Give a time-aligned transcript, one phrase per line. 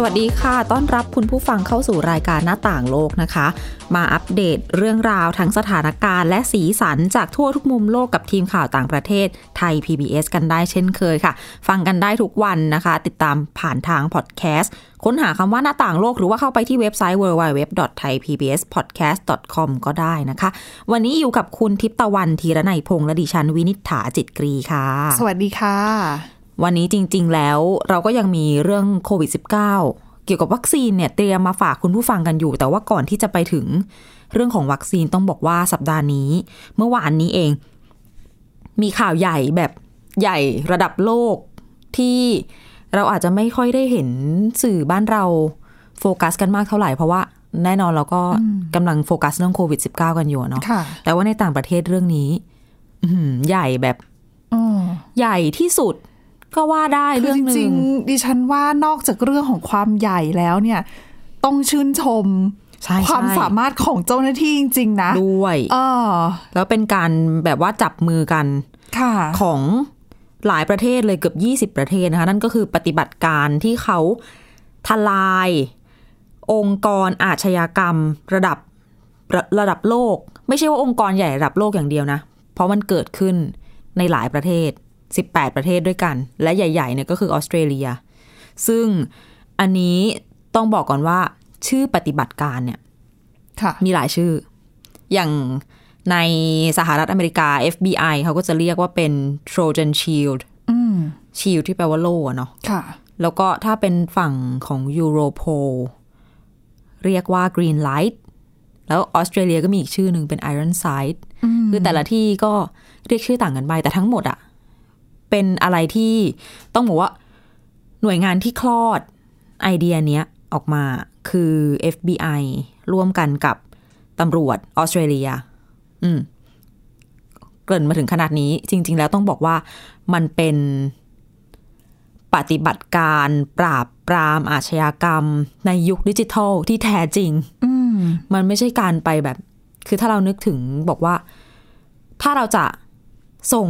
[0.00, 3.46] สวัสดีค่ะ ต้อนรับคุณผู้ฟังเข้าสู่รายการหน้าต่างโลกนะคะ
[3.94, 9.26] มาอัปเดตเรื่องราวทั้งสถานการณ์และสีสันจากทั่วทุกมุมโลกกับทีมข่าวต่างประเทศ
[9.58, 11.32] ไทย PBS กันได้เช่นเคยค่ะ
[11.68, 14.72] ฟังกันได้ทุกวันนะคะ ติดตามผ่านทางพอดแคสต์
[15.04, 20.48] ค้นหาคำว่าหน้าต่างโลกหรือว่าเข้าไปที่เว็บไซต์ www.thaipbspodcast.com ก็ได้นะคะ
[20.92, 24.86] วันนี้อยู่กับคุณทิพตะวันธีรนัยพงษ์และดิฉันวินิฐาจิตกรีค่ะ
[25.18, 27.58] สวัสดีค่ะ วันนี้จริง ๆ แล้ว
[27.88, 33.66] เราก็ยังมีเรื่องโควิด -19 เกี่ยวกับวัคซีนเนี่ยเตรียมมาฝากคุณผู้ฟังกันอยู่ แต่ว่าก่อนที่จะไปถึง
[34.32, 36.30] เรื่องของวัคซีนต้องบอกว่าสัปดาห์นี้
[36.76, 37.50] เมื่อวานนี้เอง
[38.82, 39.70] มีข่าวใหญ่แบบ
[40.20, 40.38] ใหญ่
[40.72, 41.36] ระดับโลก
[41.96, 42.20] ที่
[42.94, 44.08] เราอาจจะไม่ค่อยได้เห็น
[44.62, 45.24] สื่อบ้านเรา
[46.00, 47.20] โฟกัสกันมากเท่าไหร่เพราะว่า
[47.64, 48.22] แน่นอนเราก็
[48.74, 52.30] กำลังโฟกัสเรื่องโควิด -19 กันอยู่เนาะค่ะแต่ว่าในต่างประเทศเรื่องนี้
[53.02, 53.96] อื้อหือใหญ่แบบ
[54.54, 54.62] อ๋อ
[55.18, 55.94] ใหญ่ที่สุด
[56.56, 60.80] ก็ว่าได้คืเรื่อองจหนึ่ริงงๆดิฉันว่านอกจากเรื่องของความใหญ่แล้วเนี่ย
[61.44, 62.26] ต้องชื่นชม
[62.84, 65.76] ใช่ความใช่สามารถของเจ้าหน้าที่จริง ๆ นะด้วยเอ
[66.08, 66.12] อ
[66.54, 67.10] แล้วเป็นการ
[67.44, 68.46] แบบว่าจับมือกัน
[68.98, 69.60] ค่ะของ
[70.46, 73.98] หลายประเทศเลยเกือบ 20 ประเทศนะคะ นั่นก็คือปฏิบัติการที่เขา
[74.88, 75.50] ทลาย
[76.52, 77.96] องค์กรอาชญากรรม
[78.34, 78.58] ระดับ
[79.34, 80.16] ระระดับโลก
[80.48, 82.18] ไม่ใช่ว่าองค์กรใหญ่ระดับโลกอย่างเดียวนะ
[82.54, 83.34] เพราะมันเกิดขึ้น
[83.98, 84.70] ในหลายประเทศ
[85.16, 87.88] 18 ประเทศด้วยกัน และใหญ่ๆเนี่ยก็คือออสเตรเลีย
[88.66, 88.86] ซึ่ง
[89.60, 89.98] อันนี้
[90.54, 91.18] ต้องบอกก่อนว่า
[91.66, 92.80] ชื่อปฏิบัติการเนี่ย
[93.62, 94.32] ค่ะมีหลายชื่อ
[95.12, 95.30] อย่าง
[96.10, 96.16] ใน
[96.78, 99.12] สหรัฐอเมริกา FBI เขาก็จะเรียกว่าเป็น
[99.50, 100.96] Trojan Shield อืม
[101.38, 102.82] Shield ที่แปลว่าโล่อะเนาะค่ะ
[103.22, 104.34] แล้วก็ถ้าเป็นฝั่ง
[104.66, 105.70] ของ Europol
[107.04, 108.14] เรียกว่า Green Light
[108.88, 111.18] แล้วออสเตรเลียก็มีอีกชื่อหนึ่งเป็น Iron Side
[111.70, 112.52] คือแต่ละที่ก็
[113.08, 114.38] เรียกชื่อต่างกันไป แต่ทั้งหมดอะ
[115.30, 116.14] เป็นอะไรที่
[116.74, 117.10] ต้องบอกว่า
[118.02, 119.00] หน่วยงานที่คลอด
[119.62, 120.84] ไอเดียเนี้ยออกมา
[121.28, 121.54] คือ
[121.94, 122.42] FBI
[122.92, 123.56] ร่วมกันกับ
[124.20, 125.28] ตำรวจออสเตรเลีย
[126.02, 126.18] อืม
[127.64, 129.56] เกริ่นมาถึงขนาดนี้ จริง ๆ แล้วต้องบอกว่า
[130.12, 130.56] มันเป็น
[132.34, 133.28] ปฏิบัติการ
[133.58, 135.24] ปราบปรามอาชญากรรม
[135.66, 137.30] ในยุคดิจิทัลที่แท้จริง
[137.64, 137.98] อืม
[138.32, 139.36] มันไม่ใช่การไปแบบ
[139.88, 141.14] คือถ้าเรานึกถึงบอกว่า
[142.22, 142.64] ถ้าเราจะ
[143.54, 143.68] ส่ง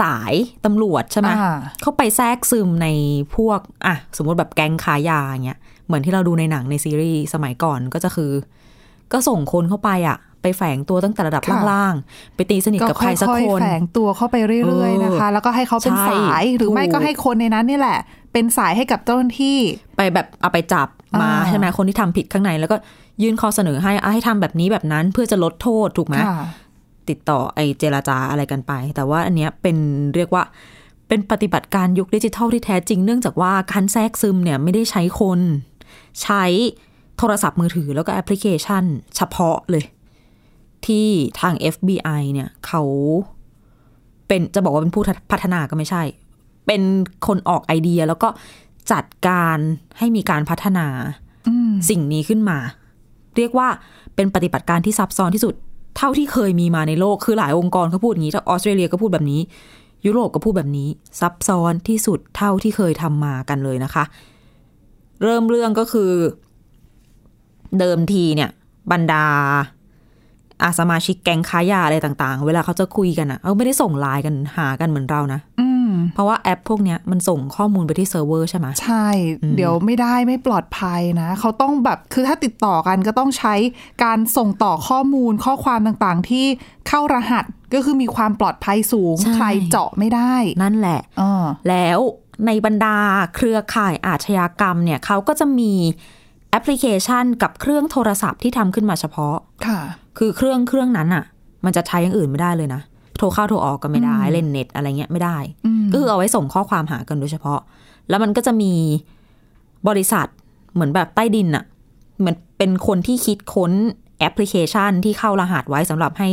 [0.00, 2.88] สายตำรวจใช่ไหมอ่าเข้าไปแทรกซึมใน
[3.36, 8.32] พวกอะสมมติแบบแก๊งค้ายาอย่างเงี้ยเหมือนที่เราดูในหนังในซีรีส์สมัยก่อนก็จะคือ
[9.12, 14.36] ก็ส่งคนเข้าไปอะ ไปแฝงตัวตั้งแต่ระดับค่ะล่างๆไปตีสนิทก็กับใครสักค่อยคนๆแฝงตัวเข้าไป
[14.66, 17.98] เรื่อยๆนะคะ แล้วก็ให้เขาเป็นใช่สายหรือไม่ถูกก็ให้คนในนั้นนี่แหละ
[18.32, 19.58] เป็นสายให้กับเจ้าหน้าที่
[19.96, 20.88] ไปแบบเอาไปจับ
[21.20, 22.76] มาอ่าใช่ไหมคนที่ทำผิดข้างในแล้วก็
[23.22, 26.38] ยื่นข้อเสนอให้อะให้ทำแบบนี้แบบนั้นเพื่อจะลดโทษถูกไหมค่ะ
[27.08, 29.76] ติดต่อไอเจราจาอะไรกันไป แต่ว่าอันเนี้ยเป็น
[30.14, 30.44] เรียกว่า
[31.08, 35.40] เป็นปฏิบัติการยุคดิจิทัลที่แท้จริงเนื่องจากว่าการแทรกซึมเนี่ยไม่ได้ใช้คน
[36.22, 36.44] ใช้
[37.18, 38.84] โทรศัพท์มือถือแล้วก็แอปพลิเคชัน
[39.16, 39.84] เฉพาะเลย
[40.86, 41.08] ที่
[41.40, 42.82] ทาง FBI เนี่ยเขา
[44.26, 46.02] เป็นจะบอกว่าเป็นผู้พัฒนาก็ไม่ใช่
[46.66, 46.82] เป็น
[47.26, 48.28] คนออกไอเดียแล้วก็
[48.92, 49.58] จัดการ
[49.98, 50.86] ให้มีการพัฒนา
[51.48, 52.58] อืมสิ่งนี้ขึ้นมา
[53.36, 53.68] เรียกว่า
[54.14, 55.54] เป็นปฏิบัติการที่ซับซ้อนที่สุด
[55.96, 59.40] เท่าที่เคยมีมาในโลกคือหลายองค์กรเขาพูดอย่างนี้ถ้าออสเตรเลียก็พูดแบบนี้
[60.06, 60.88] ยุโรปก็พูดแบบนี้
[61.20, 64.04] ซับซ้อนที่สุดเท่าที่เคยทำมากันเลยนะคะ
[65.22, 66.10] เริ่มเรื่องก็คือ
[67.78, 68.50] เดิมทีเนี่ย
[68.92, 69.24] บรรดา
[70.62, 75.69] อาสมาชิกแก๊งค้ายาอะไรต่าง ๆ เวลาเขาจะคุยกันอะเขาไม่ได้ส่งไลน์กันหากันเหมือนเรานะ อื
[76.14, 79.06] เพราะว่าแอปพวกเนี้ยมันส่งข้อมูลไปที่เซิร์ฟเวอร์ใช่ไหมใช่
[79.56, 83.54] เดี๋ยวไม่ได้ไม่ปลอดภัยนะ เขาต้องแบบคือถ้าติดต่อกันก็ต้องใช้
[84.04, 86.46] การส่งต่อข้อมูลข้อความต่างๆ ที่
[86.88, 87.44] เข้ารหัส
[87.74, 91.98] ก็คือมีความปลอดภัยสูงใช่ใครเจาะไม่ได้ นั่นแหละอ่าแล้ว
[92.46, 92.96] ในบรรดา
[93.34, 95.72] เครือข่ายอาชญากรรมเนี่ยเขาก็จะมี
[96.50, 99.36] แอปพลิเคชันกับเครื่องโทรศัพท์ที่ทำขึ้นมาเฉพาะ
[99.66, 99.80] ค่ะ
[100.18, 101.24] คือเครื่องเครื่องนั้นอะ
[101.64, 102.80] มันจะใช้อย่างอื่นไม่ได้เลยนะ
[103.20, 107.60] โทรเข้าโทรออกก็ไม่ได้ เล่นเน็ตอะไรเงี้ยไม่ได้อืมก็คือเอาไว้ส่งข้อความหากันโดยเฉพาะ
[108.08, 108.72] แล้วมันก็จะมี
[109.88, 110.26] บริษัท
[110.74, 111.64] เหมือนแบบใต้ดินอะ
[112.18, 113.72] เหมือนเป็นคนที่คิดค้น
[114.18, 116.30] แอปพลิเคชันที่เข้ารหัสไว้สำหรับให้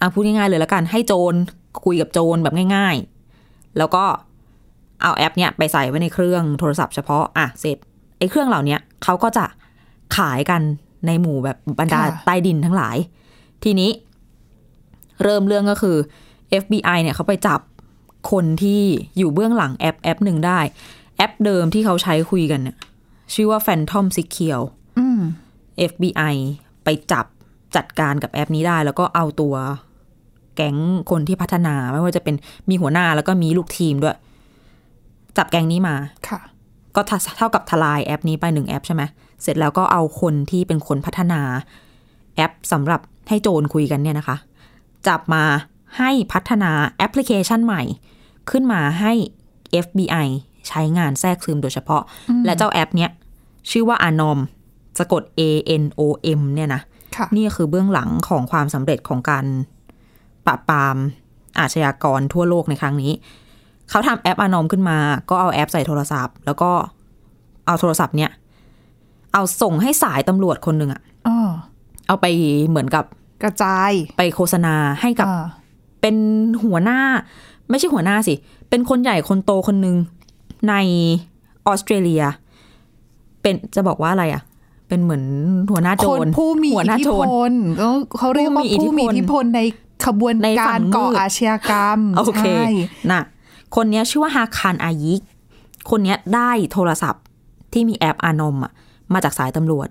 [0.00, 1.34] อาพูดง่ายๆเลยแล้วกัน ให้โจร
[1.84, 2.96] คุยกับโจรแบบง่าย
[3.36, 4.04] ๆ แล้วก็
[5.02, 7.76] เอาแอปเนี้ยไปใส่ไว้ในเครื่องโทรศัพท์เฉพาะอะเสร็จ
[8.18, 9.44] ไอ้เครื่องเหล่าเนี้ยเขาก็จะ
[10.16, 10.62] ขายกัน
[11.06, 12.96] ในหมู่แบบบรรดาค่ะใต้ดินทั้งหลาย
[13.64, 13.90] ทีนี้
[15.22, 15.96] เริ่มเรื่องก็คือ
[16.62, 17.60] FBI เนี่ยเขาไปจับ
[18.30, 18.82] คนที่
[19.18, 20.60] อยู่เบื้องหลังแอปแอปหนึ่งได้
[21.16, 22.76] แอปเดิมที่เขาใช้คุยกันเนี่ย
[23.34, 24.64] ชื่อว่า Phantom Secure
[24.98, 25.20] อืม
[25.90, 26.34] FBI
[26.84, 27.26] ไปจับ
[27.76, 29.54] จัดการกับแอปนี้ได้ แล้วก็เอาตัว
[30.56, 30.76] แก๊ง
[31.10, 32.34] คนที่พัฒนาไม่ว่าจะเป็น
[32.68, 34.16] มีหัวหน้าแล้วก็มีลูกทีมด้วย
[35.36, 35.96] จับแก๊งนี้มา
[36.28, 36.40] ค่ะ
[36.94, 39.02] ก็เท่าเท่ากับทลายแอปนี้ไปหนึ่งแอปใช่ไหม
[39.42, 41.40] เสร็จแล้วก็เอาคนที่เป็นคนพัฒนา
[42.36, 44.36] แอปสำหรับให้โจรคุยกันเนี่ยนะคะ
[45.08, 45.44] จับมา
[45.98, 47.82] ให้พัฒนาแอปพลิเคชันใหม่
[48.50, 49.12] ขึ้นมาให้
[49.84, 50.26] FBI
[50.68, 52.02] ใช้งานแทรกซึมโดยเฉพาะ
[52.44, 53.10] และเจ้าแอปเนี้ย
[53.70, 54.38] ชื่อว่า Anom
[54.98, 55.42] สะกด A
[55.82, 56.00] N O
[56.38, 56.82] M เนี่ยนะ
[57.16, 59.44] ค่ะนี่คือเบื้องหลังของความสำเร็จของการ
[60.46, 60.96] ปราบปราม
[61.58, 63.12] อาชญากรทั่วโลกในครั้งนี้
[63.90, 64.98] เขาทำแอปอนอมขึ้นมา
[65.30, 66.70] ก็เอาแอปใส่โทรศัพท์ แล้วก็
[67.66, 68.30] เอาโทรศัพท์เนี่ย
[69.32, 71.36] เอาส่งให้สายตำรวจคนหนึ่งอะอ๋อ
[72.06, 72.26] เอาไป
[72.68, 73.04] เหมือนกับ
[73.44, 75.44] กระจายไปโฆษณาให้กับอ่า
[76.00, 76.16] เป็น
[76.64, 77.00] หัวหน้า
[77.70, 78.34] ไม่ใช่หัวหน้าสิ
[78.70, 79.96] เป็นคนใหญ่คนโตคนหนึ่ง
[80.68, 80.74] ใน
[81.66, 82.24] ออสเตรเลีย
[83.42, 84.42] เป็นจะบอกว่าอะไรอะ
[84.88, 85.24] เป็นเหมือน
[85.70, 89.60] หัวหน้าโจคนรผู้มีหัวอิหทน้าธิโจพรลเขาเขาเรียกว่าผู้มีอิทธิพลผู้มีอิทธิพลใน
[90.06, 92.64] ขบวนในฝั่การงมืดก่ออาชญากรรมโอเคใช่
[93.10, 93.22] น่ะ
[93.76, 95.20] คนเนี้ยชื่อว่าฮาคารอายิก
[95.90, 97.22] คนเนี้ยได้โทรศัพท์
[97.72, 98.72] ที่มีแอปอานอมอะ
[99.12, 99.88] มาจากสายตำรวจ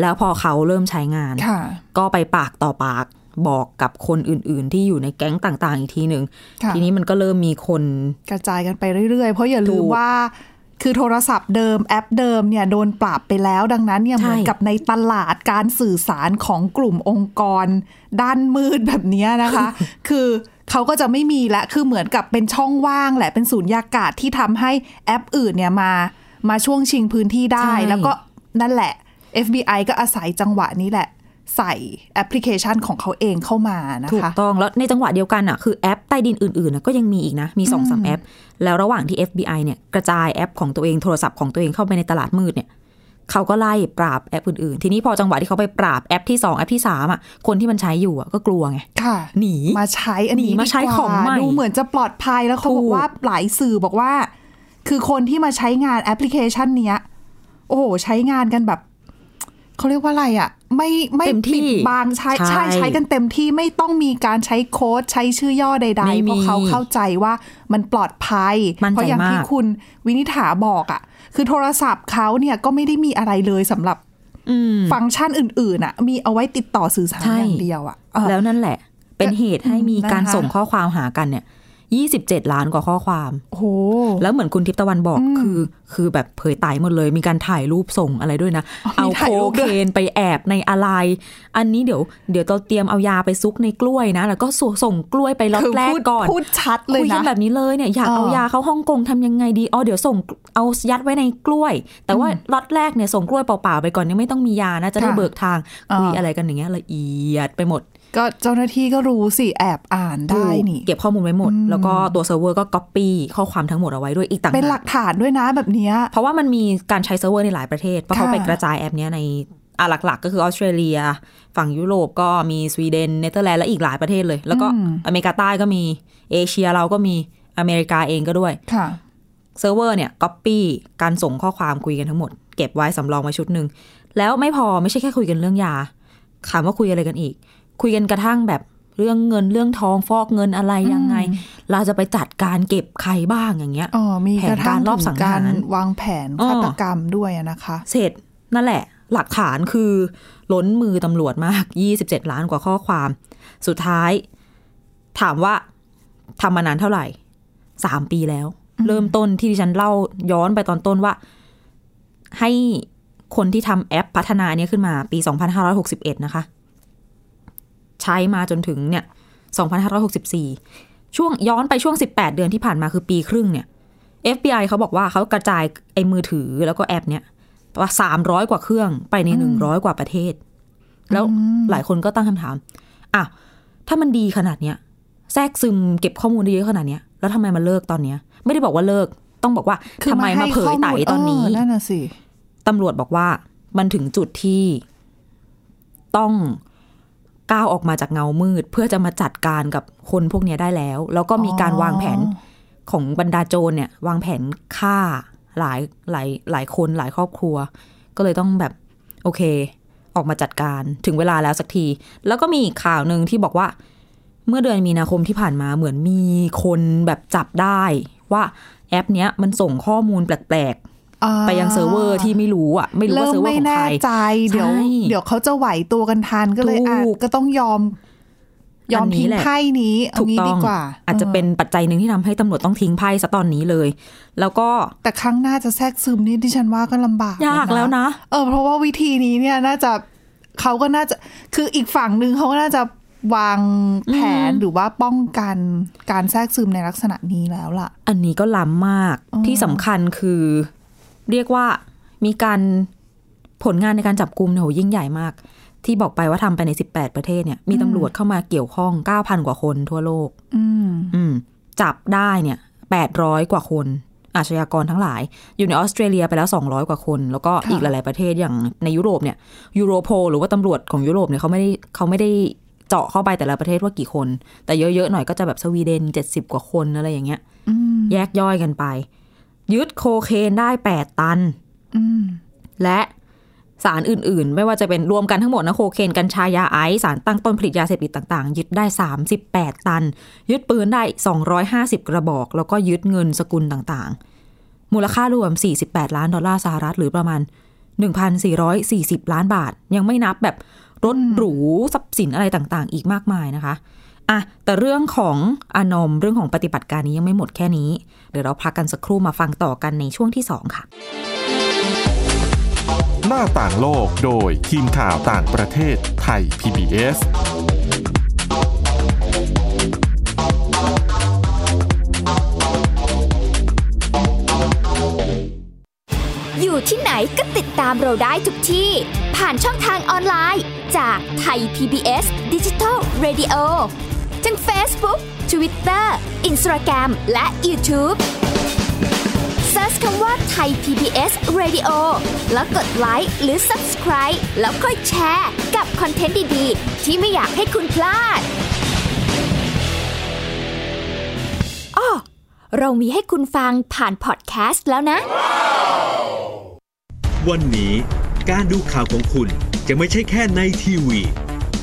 [0.00, 1.60] แล้วพอเขาเริ่มใช้งานค่ะ
[1.98, 3.06] ก็ไปปากต่อปาก
[3.48, 6.24] บอกกับคนอื่น ๆ ที่อยู่ในแก๊งต่าง ๆ อีกทีหนึ่ง
[6.62, 7.82] ค่ะทีนี้มันก็เริ่มมีคน
[8.30, 10.10] กระจายกันไปเรื่อย ๆ เพราะอย่าลืถูมกว่า
[10.82, 17.66] คือโทรศัพท์เดิมแอปเดิมเนี่ยโดนปราบไปแล้วดังนั้นเนี่ยใช่เหมือนกับในตลาดการสื่อสารของกลุ่มองค์กร
[18.22, 19.66] ด้านมืดแบบเนี้ยนะคะ
[20.08, 20.28] คือ
[20.70, 24.72] เขาก็จะไม่มีและคือเหมือนกับเป็นช่องว่างแหละเป็นสุญญากาศที่ทำให้
[25.06, 25.92] แอปอื่นเนี่ยมา
[26.48, 28.12] มาช่วงชิงพื้นที่ได้ใช่แล้วก็
[28.60, 28.92] นั่นแหละ
[29.44, 31.08] FBI ก็อาศัยจังหวะนี้แหละ
[31.56, 31.72] ใส่
[32.14, 38.20] แอปพลิเคชันของเขาเองเข้ามานะถูกคะต้องแล้วในจังหวะเดียวกันอะคือแอปใต้ดินอื่นๆน่ะก็ยังมีอีกนะ มีสองสามแอป
[38.64, 42.68] แล้วระหว่างที่ FBI เนี่ยกระจายแอปของตัวเองโทรศัพท์ของตัวเองเข้าไปในตลาดมืดเนี่ย
[43.30, 54.12] เขาก็ไล่ปราบแอปอื่นๆ ทีนี้พอจังหวะที่เขาไปปราบแอปที่สองแอปที่สามอะ คนที่มันใช้อยู่อะก็กลัวไง ค่ะ หนี มาใช้อันนี้หนีมาใช้ดีกว่าของใหม่ดูเหมือนจะปลอดภัยแล้วเขาถูบอกกว่าหลายสื่อบอกว่า
[54.88, 56.98] คือคนที่มาใช้งานแอปพลิเคชันเนี้ย
[57.68, 58.80] โอ้โห ใช้งานกันแบบ
[59.78, 67.32] เขาเรียกว่าอะไรอะ ไม่ไม่เต็มที่ปิดบังใช้ใช่ใช่ใช้กันเต็มที่ไม่ต้องมีการใช้โค้ดใช้ชื่อย่อใดไม่ๆมีเพราะเขาเข้าใจว่า
[67.72, 69.66] มันปลอดภัยมั่นใจเพราะอย่างที่มากคุณ
[70.06, 71.00] วินิษฐาบอกอะ
[71.34, 73.98] คือโทรศัพท์เขาเนี่ยก็ไม่ได้มีอะไรเลยสำหรับ
[74.50, 78.76] อืมฟังก์ชันอื่นๆอะ มีเอาไว้ติดต่อสื่อสารใช่อย่างเดียวอะเออแล้วนั่นแหละ
[79.18, 81.44] เป็นเหตุให้มีการนะคะส่งข้อความหากันเนี่ย
[81.96, 83.64] ยี่สิบเจ็ดล้านกว่าข้อความ โอ้โห
[84.22, 85.58] แล้วเหมือนคุณทิพย์ตะวันบอกคือ
[85.94, 90.88] คือแบบเผยไตหมดเลย มีการถ่ายรูปส่งอะไรด้วยนะอ๋อมีเอาถ่ายโครูปเคด้วยนไปแอบในอะไร
[91.56, 92.00] อันนี้เดี๋ยว
[92.30, 100.16] เดี๋ยวเราเตรียมเอายาไปซุกในกล้วยนะ แล้วก็ส่งส่งกล้วยไปล็อตคือแรกพูดก่อน พูดชัดเลยคุยกันะนแบบนี้เลยเนี่ย อยากเออเอายาเข้าฮ่องกงทำยังไงดี อ๋อ เดี๋ยวส่ง
[100.54, 101.74] เอายัดไว้ในกล้วย
[102.06, 107.06] แต่ว่าล็อตแรกเนี่ยส่งกล้วยเปล่าๆไปก่อนยังไม่ต้องมียานะ จะได้ค่ะเบิกทางเออคุยอะไรกันอย่างเงี้ยละเอี
[107.36, 107.82] ยดไปหมด
[108.16, 116.62] ก็เจ้าหน้าที่ก็รู้สิ แอบอ่านได้นี่ เก็บข้อมูลไว้หมด แล้วก็ตัวเซิร์ฟเวอร์ก็ก๊อปปี้ข้อความทั้งหมดเอาไว้ด้วยอีกต่างหากเป็นหลักฐานด้วยนะแบบเนี้ยเพราะว่ามันมี
[116.92, 119.18] การใช้เซิร์ฟเวอร์ในหลายประเทศ เพราะเขาค่ะไปกระจายแอปเนี้ยใน
[119.78, 120.98] อะหลักๆ ก็คือออสเตรเลีย
[121.56, 124.66] ฝั่งยุโรปก็มีสวีเดนเนเธอร์แลนด์และอีกหลายประเทศเลย แล้วก็
[125.06, 125.82] อเมริกาใต้ก็มี
[126.32, 127.14] เอเชียเราก็มี
[127.58, 128.86] อเมริกาเองก็ด้วยค่ะ
[129.58, 130.64] เซิร์ฟเวอร์เนี่ยก๊อปปี้
[131.02, 133.66] การส่งข้อความคุยกันทั้งหมด เก็บไว้สำรองไว้ชุดหนึ่ง
[134.18, 135.74] แล้วไม่พอไม่ใช่แค่คุยกันเรื่องยา
[136.50, 137.34] ถามว่าคุยอะไรกันอีก
[137.82, 138.62] คุยกันกระทั่งแบบ
[138.98, 141.16] เรื่องเงินเรื่องทองฟอกเงินอะไรยังไง
[141.70, 148.10] เราจะไปจัดการเก็บใครบ้างอย่างเงี้ยอ๋อมีกระทั่งแผนการรอบถึสังงกาหารรวางแผนอ้อฆาตกรรมด้วยอะนะคะ เสร็จ
[148.54, 149.92] นั่นแหละ หลักฐานคือ
[150.52, 151.64] ล้นมือตำรวจมาก
[151.98, 153.08] 27 ล้านกว่าข้อความ
[153.66, 154.10] สุดท้าย
[155.20, 155.54] ถามว่า
[156.40, 157.04] ทำมานานเท่าไหร่
[157.84, 158.46] สามปีแล้ว
[158.86, 159.90] เริ่มต้นที่ดิฉันเล่า
[160.32, 161.12] ย้อนไปตอนต้นว่า
[162.40, 162.50] ให้
[163.36, 165.18] คนที่ทำแอปพัฒนาอันเนี้ยขึ้นมาปี
[165.72, 166.42] 2561 นะคะ
[168.02, 169.04] ใช้มาจนถึงเนี่ย
[170.30, 173.66] 2564 ช่วงย้อนไปช่วง 18 เดือนที่ผ่านมาคือปีครึ่งเนี่ย
[174.36, 177.22] FBI เขาบอกว่าเขากระจายไอ้มือถือแล้วก็แอปเนี้ย
[177.80, 180.32] ว่าสามร้อยกว่าเครื่องไปในหนึ่งร้อยกว่าประเทศ
[181.12, 181.24] แล้ว
[181.70, 182.54] หลายคนก็ตั้งคำถาม
[183.14, 183.22] อะ
[183.88, 184.76] ถ้ามันดีขนาดเนี้ย
[185.34, 189.06] แทรกซึมเก็บข้อมูลได้เยอะขนาดเนี้ยแล้วทำไมมันเลิกตอนเนี้ย ไม่ได้บอกว่าเลิก
[189.42, 192.00] ต้องบอกว่าคือทำไมมาเผยไตตอนนี้เนั่นน่ะสิ
[192.68, 193.26] ตำรวจบอกว่า
[193.78, 194.64] มันถึงจุดที่
[196.16, 196.32] ต้อง
[197.50, 202.18] ก้าวออกมาจากเงามืด เพื่อจะมาจัดการกับคนพวกเนี้ยได้แล้ว แล้วก็มีการวางแผน
[202.90, 204.42] ของบรรดาโจรเนี่ย วางแผน
[204.76, 204.98] ฆ่า
[205.58, 205.80] หลาย
[206.10, 207.56] หลายหลายคนหลายครอบครัว
[208.16, 208.72] ก็เลยต้องแบบ
[209.24, 209.42] โอเค
[210.14, 211.86] ออกมาจัดการถึงเวลาแล้วสักที
[212.26, 213.66] แล้วก็มีอีกข่าวหนึ่งที่บอกว่า
[214.48, 216.22] เมื่อเดือนมีนาคมที่ผ่านมาเหมือนมี
[216.62, 217.82] คนแบบจับได้
[218.32, 218.42] ว่า
[218.90, 220.91] แอปเนี้ยมันส่งข้อมูลแปลกๆอ่า
[221.46, 224.10] ไปยังเซิร์ฟเวอร์ที่ไม่รู้อะ ไม่รู้ว่าเซิร์ฟเวอร์ไม่แน่ใจ
[224.50, 227.80] เดี๋ยวใช่เดี๋ยวเขาจะไหวตัวกันทันก็เลยอะถูกก็ต้องยอม
[228.94, 233.88] ยอมอันนี้ทิ้งแหละไพ่นี้เอาถูกงี้ต้อดีงกว่าอาจจะเป็นปัจจัยหนึ่งที่ทำให้ตำรวจต้องทิ้งไพ่ซะตอนนี้เลย
[234.40, 234.68] แล้วก็
[235.02, 239.90] แต่ครั้งหน้าจะแทรกซึมนี่ดิฉันว่าก็ลำบากยากแล้วนะเออเพราะว่าวิธีนี้เนี่ยน่าจะ
[240.60, 241.14] เขาก็น่าจะ
[241.54, 242.82] คืออีกฝั่งหนึ่งเขาก็น่าจะ
[243.36, 243.60] วาง
[244.12, 245.56] แผนหรือว่าป้องกัน
[246.10, 250.42] การแทรกซึมในลักษณะนี้แล้วล่ะ อันนี้ก็ล้ำมากอ๋อที่สำคัญคือ
[251.30, 251.66] เรียกว่า
[252.24, 252.60] มีการ
[253.64, 255.32] ผลงานในการจับกลุ่มเนี่ยโหยิ่งใหญ่มาก
[255.84, 261.32] ที่บอกไปว่าทำไปใน 18 ประเทศเนี่ย มีตำรวจเข้ามาเกี่ยวข้อง 9,000 กว่าคนทั่วโลกอืมอืม
[261.80, 262.58] จับได้เนี่ย
[263.04, 263.86] 800 กว่าคน
[264.36, 265.20] อาชญากรทั้งหลาย
[265.58, 269.36] อยู่ในออสเตรเลียไปแล้ว 200 กว่าคน แล้วก็อีกหลาย ๆ ประเทศอย่างในยุโรปเนี่ย
[269.78, 272.30] ยูโรโพหรือว่าตำรวจของยุโรปเนี่ยเขาไม่ได้เขาไม่ได้
[272.88, 274.28] เจาะเข้าไปแต่ละประเทศว่ากี่คน
[274.64, 278.84] แต่เยอะ ๆ หน่อยก็จะแบบสวีเดน 70 กว่าคนอะไรอย่างเงี้ยอืมแยกย่อยกันไป
[279.74, 281.38] ยึดโคเคนได้8ตัน
[281.96, 282.22] อืม
[282.82, 283.00] และ
[283.84, 288.84] สารอื่น ๆ ไม่ว่าจะเป็นรวมกันทั้งหมดนะโคเคนกัญชายาไอซ์สารตั้งต้นผลิตยาเสพติดต่าง ๆ ยึดได้
[289.36, 290.02] 38 ตัน
[290.50, 291.02] ยึดปืนได้
[291.56, 294.10] 250 กระบอก แล้วก็ยึดเงินสกุลต่าง
[294.52, 295.52] ๆ มูลค่ารวม
[295.84, 297.40] 48 ล้านดอลลาร์สหรัฐหรือประมาณ
[298.16, 300.56] 1,440 ล้านบาท ยังไม่นับแบบ
[301.04, 301.54] รถหรู
[301.94, 303.74] ทรัพย์สินอะไรต่าง ๆ อีกมากมายนะคะ
[304.32, 305.36] อะแต่เรื่องของ
[305.76, 307.90] อานอมเรื่องของปฏิบัติการนี้ยังไม่หมดแค่นี้
[308.30, 310.82] เดี๋ยวเราพักกันสักครู่มาฟังต่อกันในช่วงที่สองค่ะ
[313.26, 317.18] หน้าต่างโลกโดยทีมข่าวต่างประเทศไทย PBS
[326.60, 328.90] อยู่ที่ไหนก็ติดตามเราได้ทุกที่
[329.36, 330.64] ผ่านช่องทางออนไลน์
[330.96, 333.54] จากไทย PBS Digital Radio
[334.46, 335.18] ทั้ง Facebook
[335.52, 336.06] Twitter
[336.50, 338.16] Instagram และ YouTube
[339.72, 341.88] Search คำว่าไทย PBS Radio
[342.52, 348.40] แล้วกดไลค์หรือ Subscribe แล้วค่อยแชร์กับคอนเทนต์ดี ๆ ที่ไม่อยากให้คุณพลาด
[351.98, 352.10] อ้อ
[352.78, 355.18] เรามีให้คุณฟังผ่านพอดแคสต์แล้วนะ
[357.48, 357.92] วันนี้
[358.50, 359.48] การดูข่าวของคุณ
[359.88, 361.20] จะไม่ใช่แค่ในทีวี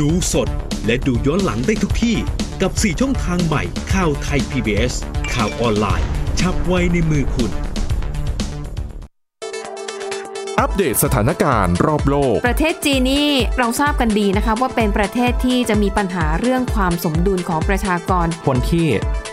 [0.00, 0.48] ดูสด
[0.86, 2.16] และดูย้อนหลังได้ทุกที่
[2.62, 4.94] กับ 4 ช่องทางใหม่ข่าวไทย PBS
[5.34, 6.08] ข่าวออนไลน์
[6.40, 7.50] ชับไว้ในมือคุณ
[10.60, 18.86] อัปเดตสถานการณ์รอบโลก ประเทศจีนนี่เราทราบกันดีนะคะว่าเป็นประเทศที่จะมีปัญหาเรื่องความสมดุลของประชากร คนที่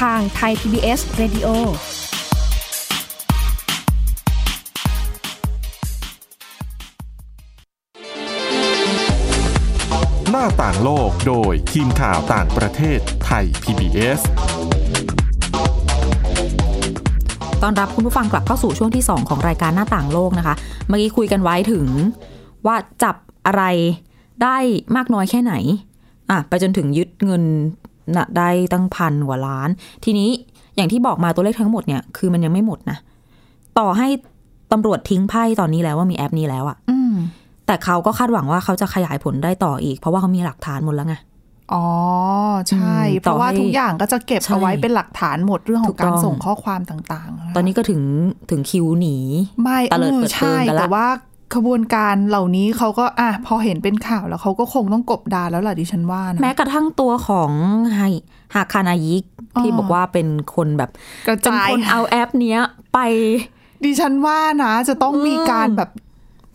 [0.00, 1.48] ทางไทย PBS Radio
[10.30, 14.20] หน้าต่างโลกโดยทีมข่าวต่างประเทศไทย PBS
[17.62, 20.54] ตอนรับคุณผู้ฟังกลับเข้าสู่ช่วงที่ 2 ของรายการหน้าต่างโลกนะคะ
[20.88, 21.86] เมื่อกี้คุยกันไว้ถึง
[22.66, 23.16] ว่าจับ
[23.46, 23.62] อะไร
[24.42, 24.56] ได้
[24.96, 25.54] มากน้อยแค่ไหน
[26.30, 27.44] อะไปจนถึงยึดเงิน
[28.18, 29.68] นะได้ตั้งพันกว่าล้าน
[30.04, 30.28] ทีนี้
[30.76, 32.98] อย่างที่บอกมาตัวเลขทั้งหมดเนี่ยคือมันยังไม่หมดนะ
[33.78, 34.08] ต่อให้
[34.72, 37.14] ตำรวจทิ้งไพ่ตอนนี้แล้วว่ามีแอปนี้แล้วอะอืม
[37.66, 41.16] แต่เขาก็คาดหวังว่าเขาจะขยายผลได้ต่ออีก เพราะว่าเขามีหลักฐานหมดแล้วไง
[41.72, 41.86] อ๋อ
[42.68, 48.02] ใช่อืมเพราะว่าต่อให้ทุกอย่างก็จะเก็บใช่เอาไว้เป็นหลักฐานหมดเรื่องขถูองกการต้องส่งข้อความต่างๆะตอนนี้ก็ถึง
[48.50, 49.16] ถึงคิวหนี
[49.62, 51.06] ไม่ตะเลิดเออเปิดเผใช่ยกันละแต่ว่า
[51.54, 57.50] ขบวนการเหล่านี้เขาก็อะพอเห็นเป็นข่าวแล้วเขาก็คงต้องกบดานแล้วล่ะดิฉันว่านะแม้กระทั่งตัวของ
[57.96, 58.00] ไฮ
[58.54, 59.24] ฮาคานายิก
[59.56, 60.90] อ๋อที่บอกว่าเป็นคนแบบ
[61.26, 62.60] กระเป็นจายคนเอาแอปเนี้ย
[62.94, 62.98] ไป
[63.84, 65.90] ดิฉันว่านะ จะต้องมีการแบบ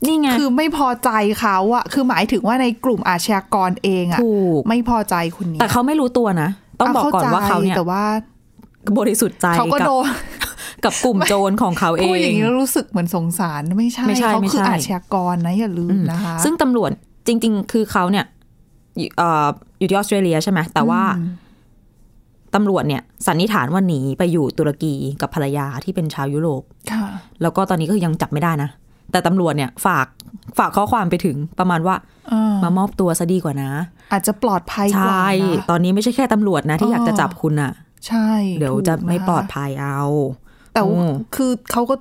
[0.05, 1.09] นี่ไงคือไม่พอใจ
[1.39, 6.49] เขาอะคือหมายถึงว่าในกลุ่มอาชญากรเองอะถูกไม่พอใจคนนี้แต่เขาไม่รู้ตัวนะ
[6.79, 8.03] ต้องบอกก่อนว่าเขาเนี่ยแต่ว่า
[8.97, 10.05] บริสุทธิ์ใจเขาก็กับโดน
[10.83, 16.91] กับกลุ่มโจรของเขาเอพูดอย่างงนี้แล้วรู้สึกเหมือนสงสารไม่ใช่ไม่ใช่เขาไม่คือใช่อาชญากรนะอย่าลืมนะคะ ซึ่งตำรวจ
[17.27, 18.25] จริง ๆ คือเขาเนี่ย
[18.97, 19.47] อยู่เอ่อ
[19.79, 21.33] อยู่ที่ออสเตรเลียใช่ไหมแต่ว่าอืม
[22.55, 27.05] ตำรวจเนี่ยสันนิษฐานว่าหนีไปอยู่ตุรกีกับภรรยาที่เป็นชาวยุโรปค่ะ
[27.41, 28.69] แล้วก็ตอนนี้ก็ยังจับไม่ได้นะ
[29.11, 30.07] แต่ตำรวจเนี่ยฝาก
[30.57, 31.95] ฝากข้อความไปถึงประมาณว่า
[32.29, 33.71] เออมามอบตัวซะดีกว่านะ
[34.11, 37.71] อาจจะปลอดภัยใชกว่า่นะตอนนี้ไม่ใช่แค่ตำรวจนะที่อ๋ออยากจะจับคุณอะ
[38.07, 38.29] ใช่
[38.59, 39.99] เดี๋ยวถูกจะไม่นคปลอดภัยเอา
[40.75, 41.95] แต่ว่าอืมคือเขาก็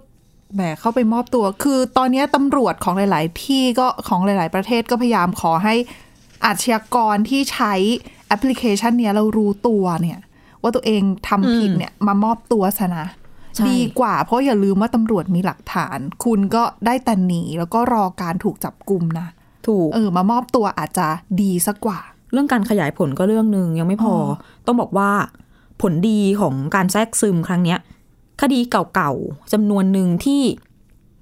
[0.55, 5.75] แหมเข้าไปมอบตัว คือตอนนี้ตำรวจของหลาย ๆ ที่ก็ของหลาย ๆ ประเทศก็พยายามขอให้
[6.45, 7.75] อาชญากรที่ใช้
[8.27, 10.21] แอปพลิเคชันเนี้ยเรารู้ตัวเนี่ย
[10.63, 13.07] ว่าตัวเองทำผิดเนี่ยมามอบตัวซะนะ
[13.57, 19.27] ใช่ดีกว่า เพราะอย่าลืมว่าตำรวจมีหลักฐาน คุณก็ได้แต่หนีแล้วก็รอการถูกจับกลุ่มนะ
[19.67, 21.07] ถูกเออมามอบตัวอาจจะ
[21.43, 21.99] ดีสักกว่า
[22.33, 25.11] เรื่องการขยายผลก็เรื่องหนึ่งยังไม่พอออต้องบอกว่า
[25.83, 27.79] ผลดีของการแทรกซึมครั้งเนี้ย
[28.41, 30.43] คดีเก่าๆจำนวนหนึ่งที่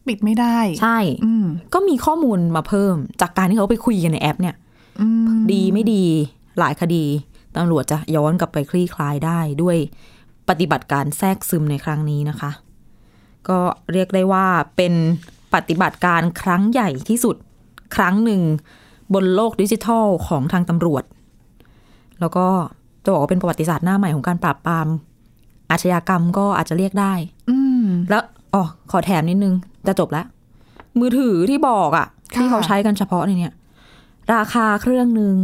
[0.06, 4.56] ปิดไม่ได้ ใช่อืมก็มีข้อมูลมาเพิ่ม จากการที่เขาไปคุยกันในแอป เนี่ย
[5.00, 6.04] อืมดีไม่ดี
[6.58, 7.04] หลายคดี
[7.56, 9.76] ตำรวจจะย้อนกลับไปคลี่คลายได้ด้วย
[10.48, 12.50] ปฏิบัติการแทรกซึมในครั้งนี้นะคะ
[13.48, 13.58] ก็
[13.92, 14.94] เรียกได้ว่าเป็น
[15.54, 17.36] ปฏิบัติการครั้งใหญ่ที่สุด
[17.96, 18.42] ครั้งหนึ่ง
[19.14, 21.04] บนโลกดิจิทัลของทางตำรวจ
[22.20, 22.46] แล้วก็
[23.04, 24.86] จะบอกว่าเป็นประวัติศาสตร์หน้าใหม่ของการปราบปราม
[25.72, 27.12] อาชญากรรมก็อาจจะเรียกได้
[27.50, 28.22] อืมแล้ว
[28.54, 29.54] อ๋อขอแถมนิดนึง
[29.86, 30.26] จะจบแล้ว
[30.98, 33.54] มือถือที่บอกอะค่ะ ที่เขาใช้กันเฉพาะในเนี่ย
[34.34, 35.36] ราคาเครื่องหนึ่ง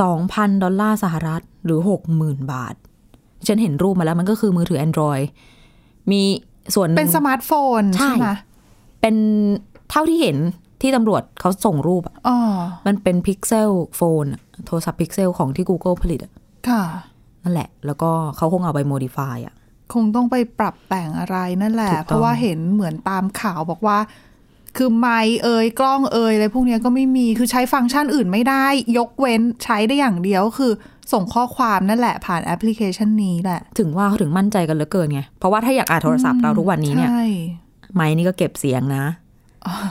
[0.00, 2.74] สองพันดอลลาร์สหรัฐ หรือหกหมื่นบาท
[3.48, 5.24] ฉันเห็นรูปมาแล้วมันก็คือมือถือ Android
[6.10, 6.22] มี
[6.74, 8.30] ส่วนหนึ่งเป็นสมาร์ทโฟนใช่ใช่ไหม
[9.00, 9.14] เป็น
[9.90, 10.36] เท่าที่เห็น
[10.82, 12.36] ที่ตำรวจเขาส่งรูปอะอ๋อ
[12.86, 14.24] มันเป็น Pixel phone
[14.66, 16.32] โทรศัพท์พิกเซลของที่ Google ผลิตอะ
[16.68, 16.82] ค่ะ
[17.42, 19.54] นั่นแหละ แล้วก็เขาคงเอาไป modify อะ
[19.94, 23.98] คงต้องไปปรับแต่งอะไรนั่นแหละถูกต้องเพราะว่าเห็นเหมือนตามข่าวบอกว่า
[24.76, 28.66] คือไมค์เอ่ยกล้องเอ่ยอะไรพวกเนี้ยก็ไม่มีคือใช้ฟังก์ชันอื่นไม่ได้
[28.98, 30.72] ยกเว้นใช้ได้อย่างเดียวก็คือ
[31.12, 37.24] ส่งข้อความนั่นแหละ ผ่านแอปพลิเคชันนี้แหละ ถึงว่าเขาถึงมั่นใจกันเหลือเกินไงเพราะว่าถ้าอยากอ่านโทรศัพท์เราทุกวันนี้เนี่ยใช่
[37.94, 39.04] ไม้นี่ก็เก็บเสียงนะ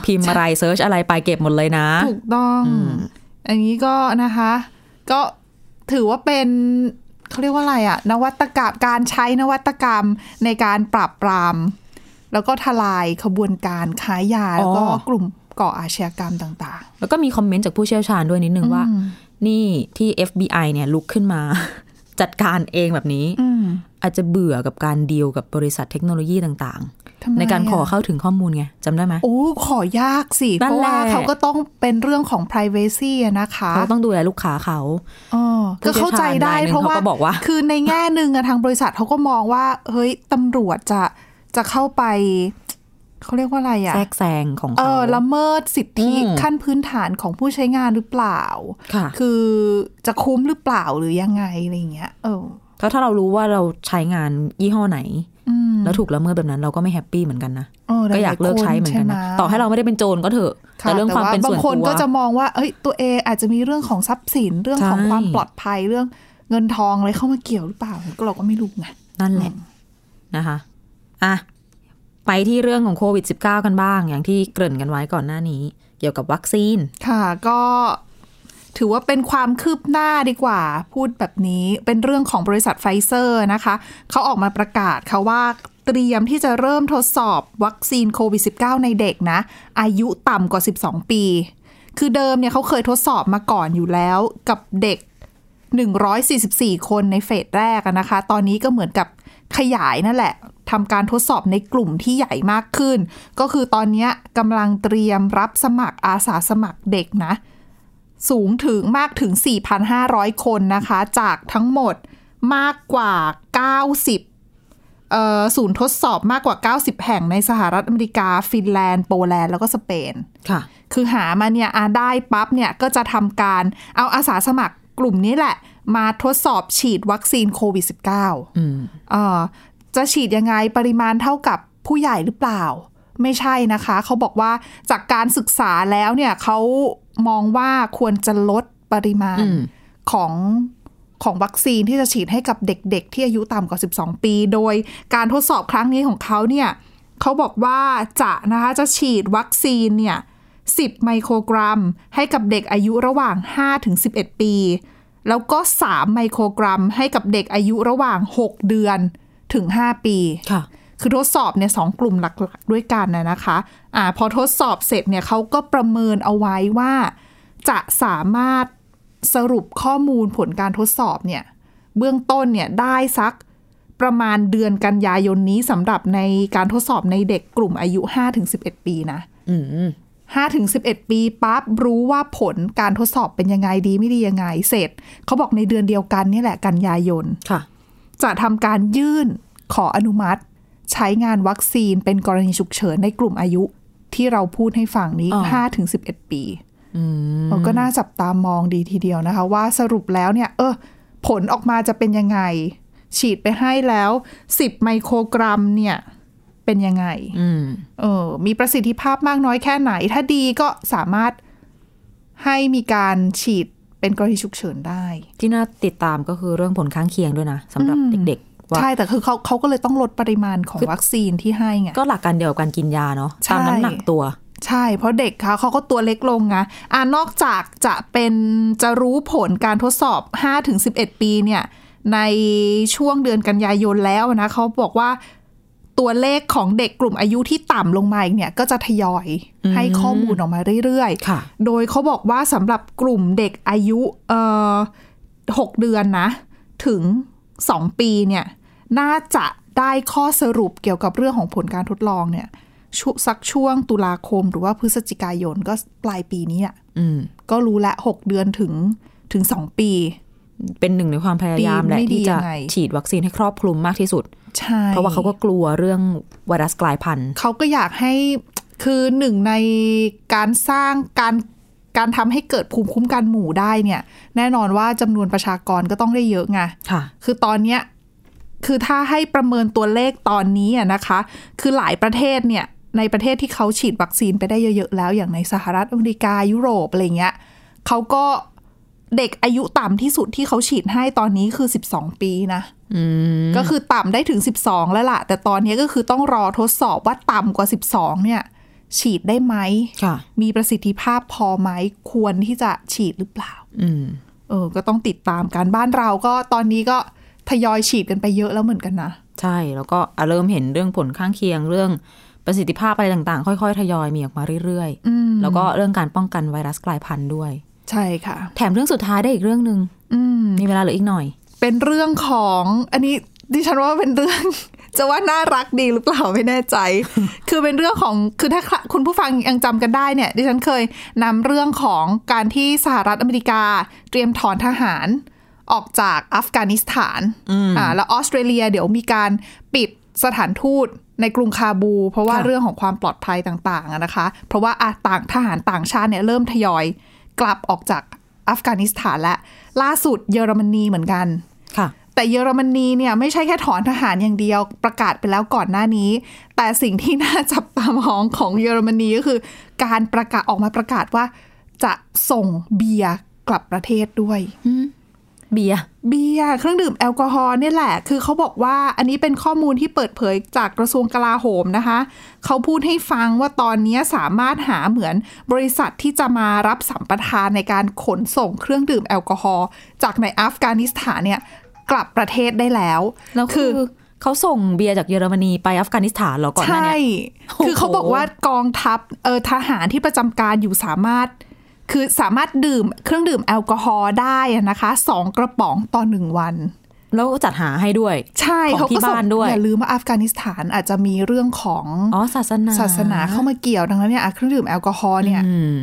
[0.04, 2.90] พิมพ์อะไรเซิร์ชอะไรไปเก็บหมดเลยนะ ถูกต้องอืม
[3.48, 4.52] อันนี้ก็นะคะ
[5.10, 5.20] ก็
[5.92, 6.48] ถือว่าเป็น
[7.30, 10.04] เขาเรียกว่าอะไรอะนวัตกรรมการใช้นวัตกรรม
[10.44, 11.56] ในการปราบปราม
[12.32, 15.24] แล้วก็ทลายขบวนการค้ายา แล้วก็กลุ่ม
[15.60, 19.02] ก่ออาชญากรรมต่างแล้วก็มีคอมเมนต์จากผู้เชี่ยวชาญด้วยนิดนึงว่าอืม
[19.46, 19.64] นี่
[19.96, 21.40] ที่ FBI เนี่ยลุกขึ้นมา
[22.20, 23.64] จัดการเองแบบนี้ๆอืม
[24.02, 26.99] อาจจะเบื่อกับการดีลกับบริษัทเทคโนโลยีต่างทำไมๆ
[27.38, 34.80] ในการขออะเข้าถึงข้อมูลไงจำได้ไหมโอ้ขอยากสินั่เพนราะว่าแหละเขาก็ต้องเป็นเรื่องของ p r i เวซีนะคะเขาต้องดูแลลูกค้าเขา
[35.34, 35.44] อ๋อ
[35.86, 41.02] ก็เข้าใจได้ผู้เชี่ยวชาญรายหนึ่งเพราะว่าเขาก็บอกว่า คือในแง่หนึ่งอะทางบริษัทเขาก็มองว่า เฮ้ยตำรวจจะ
[41.56, 42.04] จะเข้าไป
[43.24, 48.42] เขาเรียกว่าอะไรอะแทรกแซงของเอเขาอละเมิดสิทธิอืมขั้นพื้นฐานของผู้ใช้งานหรือเปล่า
[48.94, 49.42] ค่ะคือ
[50.06, 52.44] จะคุ้มหรือเปล่าหรือยังไงอะไรเงี้ยเออ
[52.80, 54.30] แล้วถ้าเรารู้ว่าเราใช้งาน
[54.62, 54.98] ยี่ห้อไหน
[55.39, 55.39] อืม
[55.84, 66.06] แล้วถูกละเมิดแบบนั้นเราก็ไม่แฮปปี้เหมือนกันนะเออหลก็อยากเลิกใช้เหมือนกันนะช่ไต่อให้เราไม่ได้เป็นโจรก็เถอะค่ะแต่เรื่องความเป็นส่วนบางคนตัวก็จะมองว่า เอ้ยตัวเองอาจจะมีเรื่องของทรัพย์สินเรื่องของใช่ความปลอดภัยเรื่อง
[66.50, 68.86] เงินทองอะไรเข้ามาเกี่ยวหรือเปล่าก็เราก็ไม่รู้ไง
[69.20, 69.52] นั่นแหละ
[70.36, 70.56] นะคะ
[71.24, 71.34] อะ
[72.26, 75.62] ไปที่เรื่องของโควิด -19 กันบ้าง อย่างที่เกริ่นกันไว้ก่อนหน้านี้
[75.98, 77.60] เกี่ยวกับวัคซีน ค่ะ ก็
[78.76, 80.60] ถือว่าเป็นความคืบหน้าดีกว่า
[80.94, 83.74] พูดแบบนี้เป็นเรื่องของบริษัทไฟเซอร์นะคะ
[84.10, 85.42] เขาออกมาประกาศค่ะว่า
[85.86, 89.38] เตรียมที่จะเริ่มทดสอบวัคซีนโควิด -19 ในเด็กนะ
[89.80, 91.24] อายุต่ำกว่า 12 ปี
[91.98, 94.98] คือเดิมเนี่ยเขาเคยทดสอบมาก่อนอยู่แล้วกับเด็ก
[96.14, 99.08] 144 คนในเฟสแรกนะคะ ตอนนี้ก็เหมือนกับ
[99.56, 100.34] ขยายนั่นแหละ
[100.70, 102.98] ทำการทดสอบในกลุ่มที่ใหญ่มากขึ้น
[103.40, 107.32] ก็คือตอนนี้กำลังเตรียมรับสมัครอาสาสมัครเด็กนะ
[108.28, 109.32] สูงถึงมากถึง
[109.88, 111.94] 4,500 คนนะคะ จากทั้งหมด
[112.54, 113.14] มากกว่า
[114.32, 120.14] 90เอ่อศูนย์ทดสอบมากกว่า 90 แห่งในสหรัฐอเมริกา ฟินแลนด์ โปแลนด์ แล้วก็สเปน
[120.50, 120.60] ค่ะ
[120.92, 123.64] คือหามาเนี่ยอาได้ปั๊บเนี่ยก็จะทำการ
[123.96, 125.56] เอาอาสาสมัครกลุ่มนี้แหละ
[125.96, 127.84] มาทดสอบฉีดวัคซีนโควิด
[128.20, 128.78] -19 อืม
[129.10, 129.38] เอ่อ
[129.96, 132.64] จะฉีดยังไงปริมาณเท่ากับผู้ใหญ่หรือเปล่า
[133.22, 134.52] ไม่ใช่นะคะ เขาบอกว่า
[134.90, 136.58] จากการศึกษาแล้วเนี่ยเขา
[137.28, 139.60] มองว่าควรจะลดปริมาณอืม
[140.12, 140.32] ของ
[141.24, 144.74] ของวัคซีนที่จะฉีดให้กับเด็กๆ ที่อายุต่ำกว่า 12 ปี โดย
[145.14, 146.68] การทดสอบครั้งนี้ของเขาเนี่ย
[147.20, 147.80] เขาบอกว่า
[148.22, 150.18] จะนะคะจะฉีดวัคซีนเนี่ย
[150.60, 151.80] 10 ไมโครกรัม
[152.14, 153.36] ให้กับเด็กอายุระหว่าง
[153.88, 154.54] 5-11 ปี
[155.28, 158.98] แล้วก็ 3 ไมโครกรัม ให้กับเด็กอายุระหว่าง 6 เดือน
[159.54, 160.18] ถึง 5 ปี
[160.50, 160.62] ค่ะ
[161.00, 163.56] คือทดสอบเนี่ยสองกลุ่มหลักๆด้วยกันนะนะคะ
[163.96, 166.92] อ่าพอทดสอบเสร็จเนี่ยเขาก็ประเมินเอาไว้ว่า
[167.68, 168.64] จะสามารถ
[169.34, 171.42] สรุปข้อมูลผลการทดสอบเนี่ย
[171.98, 173.32] เบื้องต้นเนี่ยได้สัก
[174.00, 176.20] ประมาณเดือนกันยายนนี้สำหรับใน
[176.56, 178.00] การทดสอบในเด็กกลุ่มอายุ
[178.44, 179.88] 5-11 ปีนะอืม
[180.20, 184.90] 5ถึง11ปีปั๊บรู้ว่าผลการทดสอบเป็นยังไงดีไม่ดียังไง เสร็จ
[185.26, 187.60] เขาบอกในเดือนเดียวกันนี่แหละกันยายน ค่ะ
[188.22, 189.26] จะทำการยื่น
[189.74, 190.40] ขออนุมัติ
[190.92, 193.62] ใช้งานวัคซีนเป็นกรณีฉุกเฉินในกลุ่มอายุ
[194.14, 196.42] ที่เราพูดให้ฟังนี้อ๋อ5ถึง11ปี
[196.96, 197.04] อื
[197.44, 200.74] มเราก็น่าจับตามองดีทีเดียวนะคะ ว่าสรุปแล้วเนี่ย เออ
[201.26, 202.40] ผลออกมาจะเป็นยังไง
[203.18, 204.10] ฉีดไปให้แล้ว
[204.50, 205.96] 10ไมโครกรัมเนี่ย
[206.64, 207.06] เป็นยังไง
[207.40, 207.62] อืม
[208.00, 211.32] เออ มีประสิทธิภาพมากน้อยแค่ไหน ถ้าดีก็สามารถ
[212.44, 213.66] ให้มีการฉีด
[214.00, 215.04] เป็นกรณีฉุกเฉินได้
[215.40, 224.22] ที่น่าติดตามก็คือเรื่องผลข้างเคียงด้วยนะสำหรับอืมเด็กๆว่า ใช่ แต่คือเขาเขาก็เลยต้องลดปริมาณของคือวัคซีนที่ให้ไงก็หลักการเดียวกับการกินยาเนาะใช่ตามน้ำหนักตัว
[224.66, 228.32] ใช่ เพราะเด็กเขาเขาก็ตัวเล็กลงนะอ่านอกจากจะเป็น
[228.82, 230.20] จะรู้ผลการทดสอบ
[230.70, 231.62] 5-11 ปีเนี่ย
[232.12, 232.18] ใน
[232.96, 235.10] ช่วงเดือนกันยายนแล้วนะเขาบอกว่า
[235.98, 239.26] ตัวเลขของเด็กกลุ่มอายุที่ต่ำลงมาอีกเนี่ยก็จะทยอย
[239.64, 244.40] อืมให้ข้อมูลออกมาเรื่อยๆค่ะโดยเขาบอกว่าสำหรับกลุ่มเด็กอายุเอ่
[244.72, 244.74] อ
[245.58, 246.28] หกเดือนนะ
[246.86, 247.02] ถึง
[247.68, 248.44] สองปีเนี่ย
[248.98, 249.46] น่าจะ
[249.78, 252.48] ได้ข้อสรุปเกี่ยวกับเรื่องของผลการทดลองเนี่ย
[252.98, 255.74] ชวสักช่วงตุลาคมหรือว่าพฤศจิกายนก็
[256.04, 257.18] ปลายปีนี้อะอืม
[257.50, 258.72] ก็รู้ละหกเดือนถึง
[259.32, 259.90] ถึงสองปี
[260.80, 264.24] เป็นหนึ่งในความพยายามดีแหละไม่ดีที่จะยังไงฉีดวัคซีนให้ครอบคลุมมากที่สุด
[264.58, 266.00] ใช่เพราะว่าเขาก็กลัวเรื่อง
[266.48, 268.12] ไวรัสกลายพันธุ์ เขาก็อยากให้
[268.84, 269.52] คือหนึ่งใน
[270.34, 271.34] การสร้างการ
[271.98, 274.00] การทำให้เกิดภูมิคุ้มกันหมู่ได้เนี่ย
[274.36, 277.80] แน่นอนว่าจำนวนประชากรก็ต้องได้เยอะไงค่ะ คือตอนเนี้ย
[278.66, 281.18] คือถ้าให้ประเมินตัวเลขตอนนี้อะนะคะ
[281.60, 282.64] คือหลายประเทศเนี่ย
[282.98, 287.34] ในประเทศที่เขาฉีดวัคซีนไปได้เยอะๆแล้วอย่างในสหรัฐอเมริกายุโรปอะไรเงี้ย
[287.86, 288.24] เขาก็
[289.16, 292.62] เด็กอายุต่ำที่สุดที่เขาฉีดให้ตอนนี้คือ 12 ปีนะ
[292.94, 293.02] อื
[293.42, 298.42] มก็คือต่ำได้ถึง 12 แล้วล่ะ แต่ตอนนี้ก็คือต้องรอทดสอบว่าต่ำกว่า 12 เนี่ย
[298.98, 299.56] ฉีดได้ไหม
[300.02, 301.70] ค่ะมีประสิทธิภาพพอไหม
[302.12, 304.04] ควรที่จะฉีดหรือเปล่าอืม
[304.50, 306.98] เออ ก็ต้องติดตามการบ้านเราก็ตอนนี้ก็
[307.48, 311.90] ทยอยฉีดกันไปเยอะแล้วเหมือนกันนะ ใช่แล้วก็อะเริ่มเห็นเรื่องผลข้างเคียงเรื่อง
[312.46, 317.52] ประสิทธิภาพอะไรต่างๆ ค่อยๆ ทยอยมีออกมาเรื่อยอืมๆแล้วก็เรื่องการป้องกันไวรัสกลายพันธุ์ด้วย
[317.90, 319.78] ใช่ค่ะ แถมเรื่องสุดท้ายได้อีกเรื่องหนึ่ง
[320.14, 321.24] อืมมีเวลาเหลืออีกหน่อย
[321.60, 323.14] เป็นเรื่องของอันนี้
[323.54, 324.42] ดิฉันว่าเป็นเรื่อง
[324.98, 326.76] จะว่าน่ารักดีหรือเปล่าไม่แน่ใจ
[327.48, 330.82] คือเป็นเรื่องของคือถ้าคุณผู้ฟังยังจำกันได้เนี่ย ดิฉันเคย
[331.24, 333.62] นำเรื่องของการที่สหรัฐอเมริกา
[334.10, 335.06] เตรียมถอนทหาร
[335.72, 339.30] ออกจากอัฟกานิสถานอืมอ่าแล้วออสเตรเลียเดี๋ยวมีการ
[339.74, 339.88] ปิด
[340.24, 340.86] สถานทูต
[341.20, 346.84] ในกรุงคาบู เพราะว่าค่ะเรื่องของความปลอดภัยต่างๆอะนะคะ เพราะว่าอะต่างทหารต่างชาติเนี่ยเริ่มทยอย
[347.40, 348.02] กลับออกจาก
[348.48, 349.36] อัฟกานิสถานและ
[349.82, 351.26] ล่าสุดเยอรมนีเหมือนกัน
[351.78, 356.10] ค่ะ แต่เยอรมนีเนี่ยไม่ใช่แค่ถอนทหารอย่างเดียวประกาศไปแล้วก่อนหน้านี้
[356.56, 359.38] แต่สิ่งที่น่าจับตามองของเยอรมนีก็คือ
[359.84, 361.24] การประกาศออกมาประกาศว่า
[361.84, 361.92] จะ
[362.30, 363.14] ส่งเบียร์
[363.48, 364.40] กลับประเทศด้วย
[365.52, 371.98] เบียร์เบียร์เครื่องดื่มแอลกอฮอล์เนี่ยแหละ คือเขาบอกว่าอันนี้เป็นข้อมูลที่เปิดเผยจากกระทรวงกลาโหมนะคะ
[372.44, 375.14] เขาพูดให้ฟังว่าตอนนี้สามารถหาเหมือน
[375.52, 379.66] บริษัทที่จะมารับสัมปทานในการขนส่งเครื่องดื่มแอลกอฮอล์
[380.02, 381.40] จากในอัฟกานิสถานเนี่ย
[381.90, 383.00] กลับประเทศได้แล้ว
[383.36, 383.70] แล้วคือ
[384.22, 391.28] เขาส่งเบียร์จากเยอรมนีไปอัฟกานิสถานเหรอก่อนหน้าใช่เนี้ยคือเขาบอกว่ากองทัพเออทหารที่ประจำการอยู่สามารถ
[391.90, 396.54] คือสามารถดื่มเครื่องดื่มแอลกอฮอล์ได้อะนะคะสองกระป๋องต่อหนึ่งวัน
[397.14, 405.76] แล้วจัดหาให้ด้วย ใช่ของเขาที่ก็ส่งบ้านด้วยอย่าลืมว่าอัฟกานิสถานอาจจะมีเรื่องของอ๋อศาสนาศาสนาเข้ามาเกี่ยวดังนั้นเนี่ยอะเครื่องดื่มแอลกอฮอล์เนี่ยอืม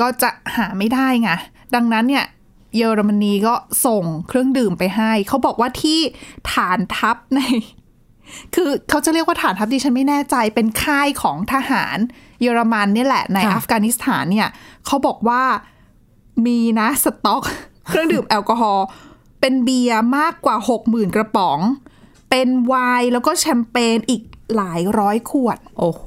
[0.00, 1.30] ก็จะหาไม่ได้ไง
[1.74, 2.24] ดังนั้นเนี่ย
[2.76, 3.54] เยอรมนีก็
[3.86, 6.00] ส่งเครื่องดื่มไปให้ เขาบอกว่าที่
[6.52, 7.40] ฐานทัพใน
[8.54, 11.98] คือเขาจะเรียกว่าฐานทัพดิฉันไม่แน่ใจเป็นค่ายของทหาร
[12.40, 14.48] เยอรมันเนี่ยแหละในค่ะอัฟกานิสถานเนี่ย
[14.86, 15.42] เขาบอกว่า
[16.46, 17.42] มีนะสต็อก
[17.88, 18.86] เครื่องดื่มแอลกอฮอล์
[19.40, 21.58] เป็นเบียร์มากกว่า60,000กระป๋อง
[22.30, 24.22] เป็นไวน์แล้วก็แชมเปญอีก
[24.56, 26.04] หลายร้อยขวด โอ้โห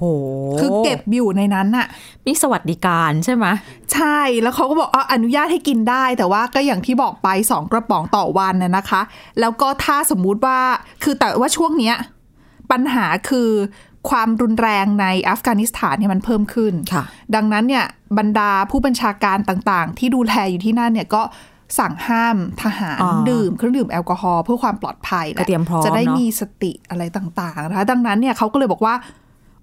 [0.59, 1.87] คือเก็บอยู่ในนั้นน่ะ
[2.25, 3.45] นี่สวัสดิการใช่ไหม
[3.93, 9.01] ใช่แล้วเขาก็บอกอ๋ออนุญาตให้กินได้ แต่ว่าก็อย่างที่บอกไปสองกระป๋องต่อวันน่ะนะคะ
[9.39, 10.59] แล้วก็ถ้าสมมุติว่า
[11.03, 11.95] คือแต่ว่าช่วงเนี้ย
[12.71, 13.49] ปัญหาคือ
[14.09, 17.03] ความรุนแรงในอัฟกานิสถานเนี่ยมันเพิ่มขึ้นค่ะ
[17.35, 17.85] ดังนั้นเนี่ย
[18.17, 21.21] บรรดาผู้บัญชาการต่างๆ ที่ดูแลอยู่ที่นั่นเนี่ยก็
[21.79, 28.95] สั่งห้ามทหารอ๋อดื่มเครื่องดื่มแอลกอฮอล์เพื่อความปลอดภัยแหก็ละเตรียมพร้อมจะได้เนอะมีสติอะไรต่างๆนะคะดังนั้นเนี่ยเขาก็เลยบอกว่า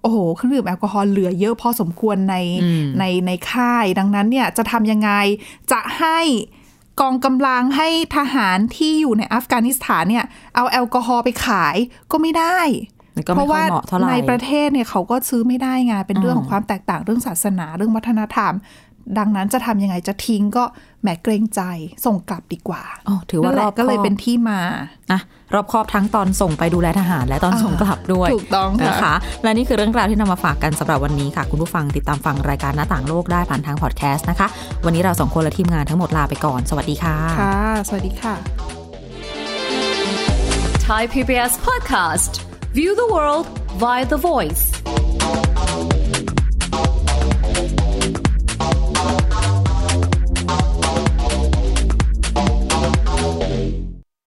[0.01, 5.11] โอ้โหเครื่องดื่มแอลกอฮอล์เหลือเยอะพอสมควรในอืมในในค่าย ดังนั้นเนี่ยจะทำยังไง
[5.71, 6.19] จะให้
[7.01, 11.75] กองกำลังให้ทหารที่อยู่ในอัฟกานิสถานเนี่ย เอาแอลกอฮอล์ไปขาย
[12.11, 12.59] ก็ไม่ได้
[13.15, 18.53] มันก็เพไม่ราะค่อว่ายเหมาะเท่าไหร่ในประเทศเนี่ยเขาก็ซื้อไม่ได้ไงเป็นเรื่องอืมของความแตกต่างเรื่องศาสนาเรื่องวัฒนธรรม
[19.17, 20.63] ดังนั้นจะทำยังไงจะทิ้งก็
[21.01, 21.61] แหมเกรงใจ
[22.05, 24.59] ส่งกลับดีกว่าอ๋อถือว่านั่นแหรละอบก็เลยคอบเป็นที่มา
[25.11, 25.19] นะ
[25.53, 34.47] รอบครอบทั้งตอนส่งไปดูแลทหาร และตอนส่งกลับด้วยถูกต้องค่ะนะคะ และนี่คือเรื่องราวที่นำมาฝากกันสำหรับวันนี้ค่ะ คุณผู้ฟังติดตามฟังรายการหน้าต่างโลกได้ผ่านทางพอดแคสต์นะคะ
[34.85, 38.35] วันนี้เราสองคนและทีมงานทั้งหมดลาไปก่อนสวัสดีค่ะค่ะ สวัสดีค่ะ
[40.87, 42.31] Thai PBS podcast.
[42.71, 44.63] View the world via the voice.